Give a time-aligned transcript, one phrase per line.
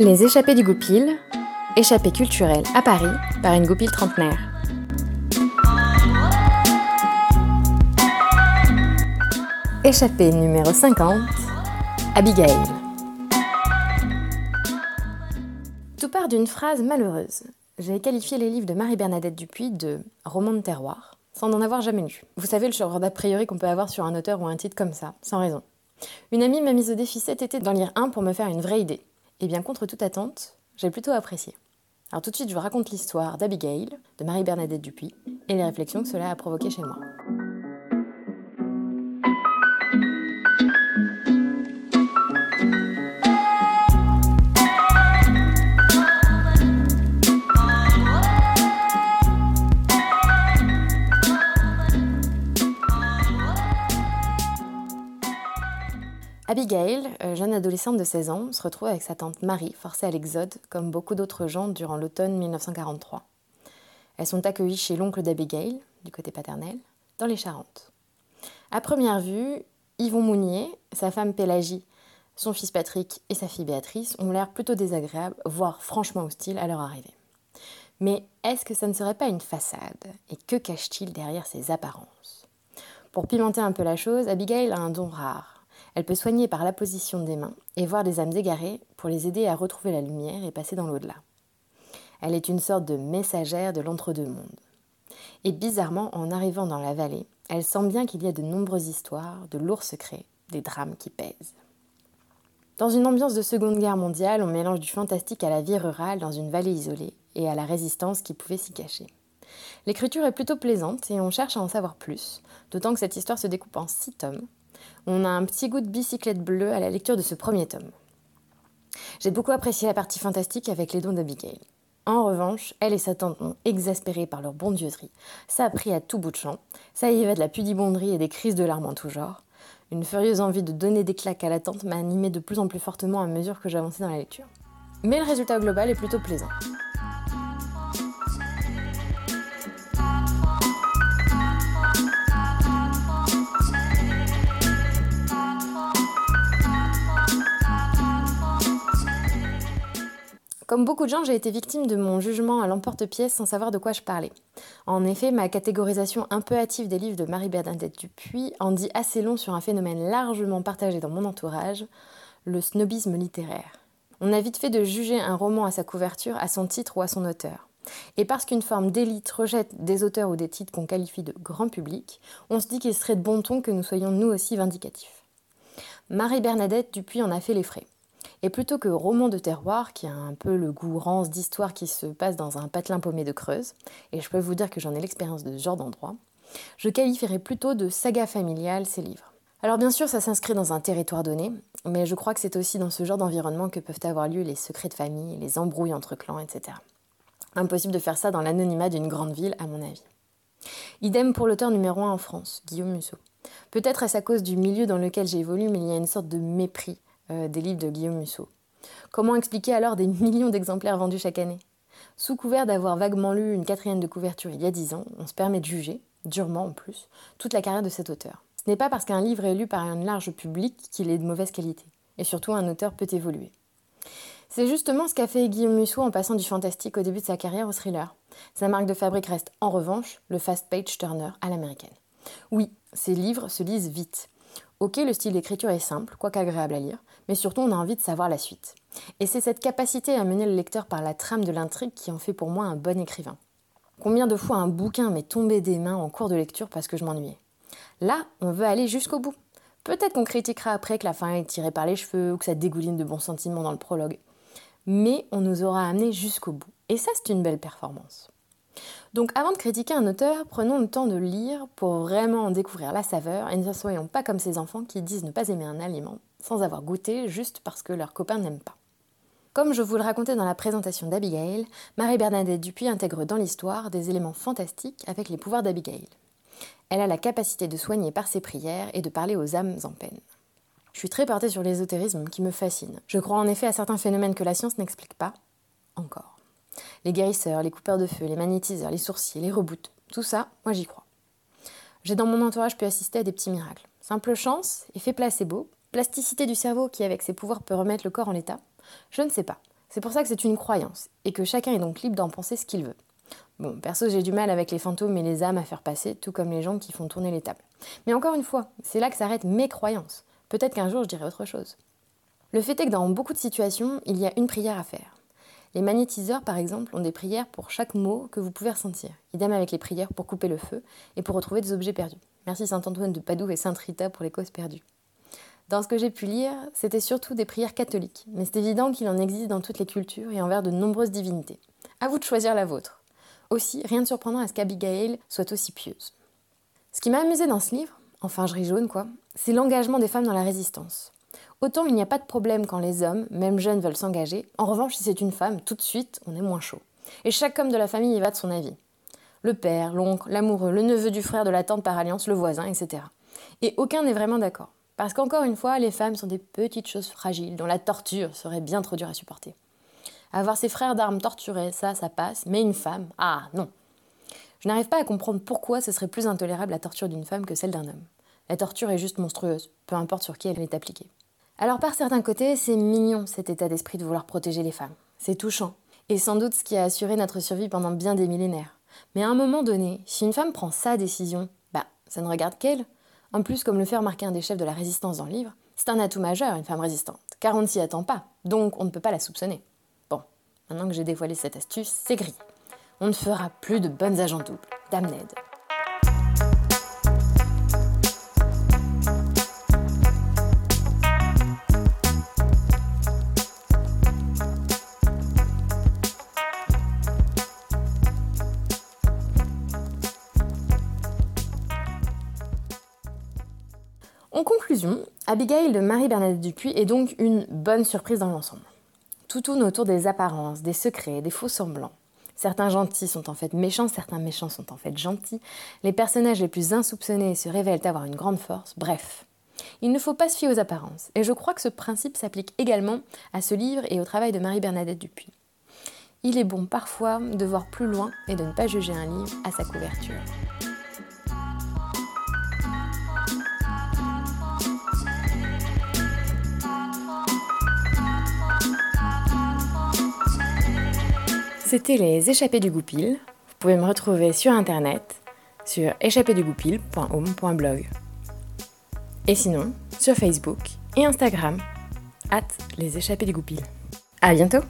[0.00, 1.16] Les échappées du Goupil,
[1.76, 4.40] échappée culturelle à Paris par une goupille trentenaire.
[9.84, 11.14] Échappée numéro 50,
[12.16, 12.56] Abigail.
[15.96, 17.44] Tout part d'une phrase malheureuse.
[17.78, 22.02] J'ai qualifié les livres de Marie-Bernadette Dupuis de romans de terroir, sans n'en avoir jamais
[22.02, 22.22] lu.
[22.36, 24.74] Vous savez le genre d'a priori qu'on peut avoir sur un auteur ou un titre
[24.74, 25.62] comme ça, sans raison.
[26.32, 28.60] Une amie m'a mise au défi cet été d'en lire un pour me faire une
[28.60, 29.00] vraie idée.
[29.40, 31.54] Et bien, contre toute attente, j'ai plutôt apprécié.
[32.12, 33.88] Alors tout de suite, je vous raconte l'histoire d'Abigail,
[34.18, 35.14] de Marie-Bernadette Dupuis,
[35.48, 36.98] et les réflexions que cela a provoqué chez moi.
[56.46, 60.10] Abigail, euh, jeune adolescente de 16 ans, se retrouve avec sa tante Marie, forcée à
[60.10, 63.22] l'exode, comme beaucoup d'autres gens durant l'automne 1943.
[64.18, 66.76] Elles sont accueillies chez l'oncle d'Abigail, du côté paternel,
[67.16, 67.90] dans les Charentes.
[68.70, 69.62] À première vue,
[69.98, 71.82] Yvon Mounier, sa femme Pélagie,
[72.36, 76.66] son fils Patrick et sa fille Béatrice ont l'air plutôt désagréables, voire franchement hostiles à
[76.66, 77.14] leur arrivée.
[78.00, 80.04] Mais est-ce que ça ne serait pas une façade?
[80.28, 82.48] Et que cache-t-il derrière ces apparences?
[83.12, 85.53] Pour pimenter un peu la chose, Abigail a un don rare
[85.94, 89.26] elle peut soigner par la position des mains et voir des âmes égarées pour les
[89.26, 91.14] aider à retrouver la lumière et passer dans l'au-delà.
[92.20, 94.60] Elle est une sorte de messagère de l'entre-deux-mondes.
[95.44, 98.88] Et bizarrement, en arrivant dans la vallée, elle sent bien qu'il y a de nombreuses
[98.88, 101.54] histoires, de lourds secrets, des drames qui pèsent.
[102.78, 106.18] Dans une ambiance de Seconde Guerre mondiale, on mélange du fantastique à la vie rurale
[106.18, 109.06] dans une vallée isolée et à la résistance qui pouvait s'y cacher.
[109.86, 113.38] L'écriture est plutôt plaisante et on cherche à en savoir plus, d'autant que cette histoire
[113.38, 114.42] se découpe en six tomes,
[115.06, 117.90] on a un petit goût de bicyclette bleue à la lecture de ce premier tome.
[119.20, 121.60] J'ai beaucoup apprécié la partie fantastique avec les dons d'Abigail.
[122.06, 125.10] En revanche, elle et sa tante m'ont exaspérée par leur bondieusserie.
[125.48, 126.58] Ça a pris à tout bout de champ.
[126.92, 129.42] Ça y va de la pudibonderie et des crises de larmes en tout genre.
[129.90, 132.68] Une furieuse envie de donner des claques à la tante m'a animée de plus en
[132.68, 134.46] plus fortement à mesure que j'avançais dans la lecture.
[135.02, 136.48] Mais le résultat global est plutôt plaisant.
[150.74, 153.78] Comme beaucoup de gens, j'ai été victime de mon jugement à l'emporte-pièce sans savoir de
[153.78, 154.32] quoi je parlais.
[154.88, 159.22] En effet, ma catégorisation un peu hâtive des livres de Marie-Bernadette Dupuis en dit assez
[159.22, 161.86] long sur un phénomène largement partagé dans mon entourage,
[162.44, 163.78] le snobisme littéraire.
[164.20, 167.02] On a vite fait de juger un roman à sa couverture, à son titre ou
[167.02, 167.68] à son auteur.
[168.16, 171.68] Et parce qu'une forme d'élite rejette des auteurs ou des titres qu'on qualifie de grand
[171.68, 172.20] public,
[172.50, 175.22] on se dit qu'il serait de bon ton que nous soyons nous aussi vindicatifs.
[176.10, 177.86] Marie-Bernadette Dupuis en a fait les frais.
[178.42, 181.86] Et plutôt que roman de terroir, qui a un peu le goût rance d'histoire qui
[181.86, 183.74] se passe dans un patelin paumé de Creuse,
[184.12, 186.14] et je peux vous dire que j'en ai l'expérience de ce genre d'endroit,
[186.76, 189.32] je qualifierais plutôt de saga familiale ces livres.
[189.62, 191.50] Alors bien sûr, ça s'inscrit dans un territoire donné,
[191.86, 194.56] mais je crois que c'est aussi dans ce genre d'environnement que peuvent avoir lieu les
[194.56, 196.76] secrets de famille, les embrouilles entre clans, etc.
[197.56, 200.02] Impossible de faire ça dans l'anonymat d'une grande ville, à mon avis.
[201.00, 203.16] Idem pour l'auteur numéro 1 en France, Guillaume Musso.
[203.70, 206.06] Peut-être est-ce à cause du milieu dans lequel j'ai évolué, mais il y a une
[206.06, 206.98] sorte de mépris
[207.30, 208.48] euh, des livres de Guillaume Musso.
[209.10, 211.58] Comment expliquer alors des millions d'exemplaires vendus chaque année?
[212.16, 215.26] Sous couvert d'avoir vaguement lu une quatrième de couverture il y a dix ans, on
[215.26, 217.08] se permet de juger, durement en plus,
[217.38, 218.42] toute la carrière de cet auteur.
[218.56, 221.24] Ce n'est pas parce qu'un livre est lu par un large public qu'il est de
[221.24, 221.84] mauvaise qualité.
[222.16, 223.50] Et surtout, un auteur peut évoluer.
[224.48, 227.36] C'est justement ce qu'a fait Guillaume Musso en passant du fantastique au début de sa
[227.36, 228.14] carrière au thriller.
[228.54, 231.90] Sa marque de fabrique reste en revanche le fast page turner à l'américaine.
[232.50, 234.28] Oui, ses livres se lisent vite.
[234.84, 237.96] Ok, le style d'écriture est simple, quoique agréable à lire, mais surtout on a envie
[237.96, 238.74] de savoir la suite.
[239.18, 242.18] Et c'est cette capacité à mener le lecteur par la trame de l'intrigue qui en
[242.18, 243.38] fait pour moi un bon écrivain.
[243.98, 246.98] Combien de fois un bouquin m'est tombé des mains en cours de lecture parce que
[246.98, 247.38] je m'ennuyais
[248.02, 249.34] Là, on veut aller jusqu'au bout.
[249.84, 252.54] Peut-être qu'on critiquera après que la fin est tirée par les cheveux ou que ça
[252.54, 254.18] dégouline de bons sentiments dans le prologue.
[254.84, 256.68] Mais on nous aura amené jusqu'au bout.
[256.90, 258.28] Et ça, c'est une belle performance.
[259.12, 262.92] Donc avant de critiquer un auteur, prenons le temps de lire pour vraiment en découvrir
[262.92, 265.80] la saveur et ne soyons pas comme ces enfants qui disent ne pas aimer un
[265.80, 268.76] aliment sans avoir goûté juste parce que leurs copains n'aiment pas.
[269.54, 271.66] Comme je vous le racontais dans la présentation d'Abigail,
[271.96, 276.06] Marie-Bernadette Dupuis intègre dans l'histoire des éléments fantastiques avec les pouvoirs d'Abigail.
[276.90, 279.90] Elle a la capacité de soigner par ses prières et de parler aux âmes en
[279.90, 280.18] peine.
[280.92, 283.00] Je suis très portée sur l'ésotérisme qui me fascine.
[283.06, 285.34] Je crois en effet à certains phénomènes que la science n'explique pas
[285.96, 286.33] encore.
[287.04, 290.72] Les guérisseurs, les coupeurs de feu, les magnétiseurs, les sourciers, les reboots, tout ça, moi
[290.72, 291.04] j'y crois.
[292.02, 293.88] J'ai dans mon entourage pu assister à des petits miracles.
[294.00, 298.28] Simple chance, effet placebo, plasticité du cerveau qui avec ses pouvoirs peut remettre le corps
[298.28, 298.58] en état.
[299.10, 299.58] Je ne sais pas.
[299.88, 302.56] C'est pour ça que c'est une croyance, et que chacun est donc libre d'en penser
[302.56, 302.96] ce qu'il veut.
[303.60, 306.32] Bon, perso, j'ai du mal avec les fantômes et les âmes à faire passer, tout
[306.32, 307.62] comme les gens qui font tourner les tables.
[308.06, 310.24] Mais encore une fois, c'est là que s'arrêtent mes croyances.
[310.48, 311.76] Peut-être qu'un jour je dirai autre chose.
[312.52, 315.16] Le fait est que dans beaucoup de situations, il y a une prière à faire.
[315.74, 319.10] Les magnétiseurs, par exemple, ont des prières pour chaque mot que vous pouvez ressentir.
[319.32, 320.82] Idem avec les prières pour couper le feu
[321.16, 322.20] et pour retrouver des objets perdus.
[322.46, 324.84] Merci Saint-Antoine de Padoue et Sainte Rita pour les causes perdues.
[325.70, 329.08] Dans ce que j'ai pu lire, c'était surtout des prières catholiques, mais c'est évident qu'il
[329.08, 331.58] en existe dans toutes les cultures et envers de nombreuses divinités.
[332.00, 333.00] À vous de choisir la vôtre.
[333.50, 336.12] Aussi, rien de surprenant à ce qu'Abigail soit aussi pieuse.
[336.92, 340.06] Ce qui m'a amusé dans ce livre, enfin je ris jaune quoi, c'est l'engagement des
[340.06, 341.13] femmes dans la résistance.
[341.64, 344.66] Autant il n'y a pas de problème quand les hommes, même jeunes, veulent s'engager, en
[344.66, 346.82] revanche si c'est une femme, tout de suite, on est moins chaud.
[347.24, 348.74] Et chaque homme de la famille y va de son avis.
[349.40, 352.66] Le père, l'oncle, l'amoureux, le neveu du frère de la tante par alliance, le voisin,
[352.66, 353.04] etc.
[353.62, 354.72] Et aucun n'est vraiment d'accord.
[354.98, 358.60] Parce qu'encore une fois, les femmes sont des petites choses fragiles dont la torture serait
[358.60, 359.54] bien trop dure à supporter.
[360.34, 363.70] Avoir ses frères d'armes torturés, ça, ça passe, mais une femme, ah non.
[364.60, 367.54] Je n'arrive pas à comprendre pourquoi ce serait plus intolérable la torture d'une femme que
[367.54, 368.04] celle d'un homme.
[368.50, 371.06] La torture est juste monstrueuse, peu importe sur qui elle est appliquée.
[371.58, 374.94] Alors par certains côtés, c'est mignon cet état d'esprit de vouloir protéger les femmes.
[375.18, 375.74] C'est touchant,
[376.08, 378.78] et sans doute ce qui a assuré notre survie pendant bien des millénaires.
[379.14, 382.58] Mais à un moment donné, si une femme prend sa décision, bah ça ne regarde
[382.58, 382.84] qu'elle.
[383.32, 385.52] En plus, comme le fait remarquer un des chefs de la résistance dans le livre,
[385.76, 388.84] c'est un atout majeur, une femme résistante, car on ne s'y attend pas, donc on
[388.84, 389.62] ne peut pas la soupçonner.
[390.10, 390.22] Bon,
[390.68, 392.34] maintenant que j'ai dévoilé cette astuce, c'est gris
[393.00, 394.58] on ne fera plus de bonnes agents doubles.
[394.90, 395.32] Damned.
[414.34, 414.98] En conclusion,
[415.28, 418.64] Abigail de Marie-Bernadette Dupuis est donc une bonne surprise dans l'ensemble.
[419.28, 421.92] Tout tourne autour des apparences, des secrets, des faux semblants.
[422.34, 425.40] Certains gentils sont en fait méchants, certains méchants sont en fait gentils.
[425.84, 428.74] Les personnages les plus insoupçonnés se révèlent avoir une grande force.
[428.76, 429.24] Bref,
[429.82, 431.12] il ne faut pas se fier aux apparences.
[431.14, 432.98] Et je crois que ce principe s'applique également
[433.32, 435.32] à ce livre et au travail de Marie-Bernadette Dupuis.
[436.24, 439.36] Il est bon parfois de voir plus loin et de ne pas juger un livre
[439.44, 440.73] à sa couverture.
[451.64, 453.18] C'était les échappées du goupil.
[453.48, 455.02] Vous pouvez me retrouver sur internet
[455.64, 457.88] sur échappédugoupil.home.blog.
[459.26, 460.58] Et sinon, sur Facebook
[460.96, 461.56] et Instagram,
[462.30, 462.42] at
[462.76, 463.60] les échappées du goupil.
[464.20, 464.60] À bientôt!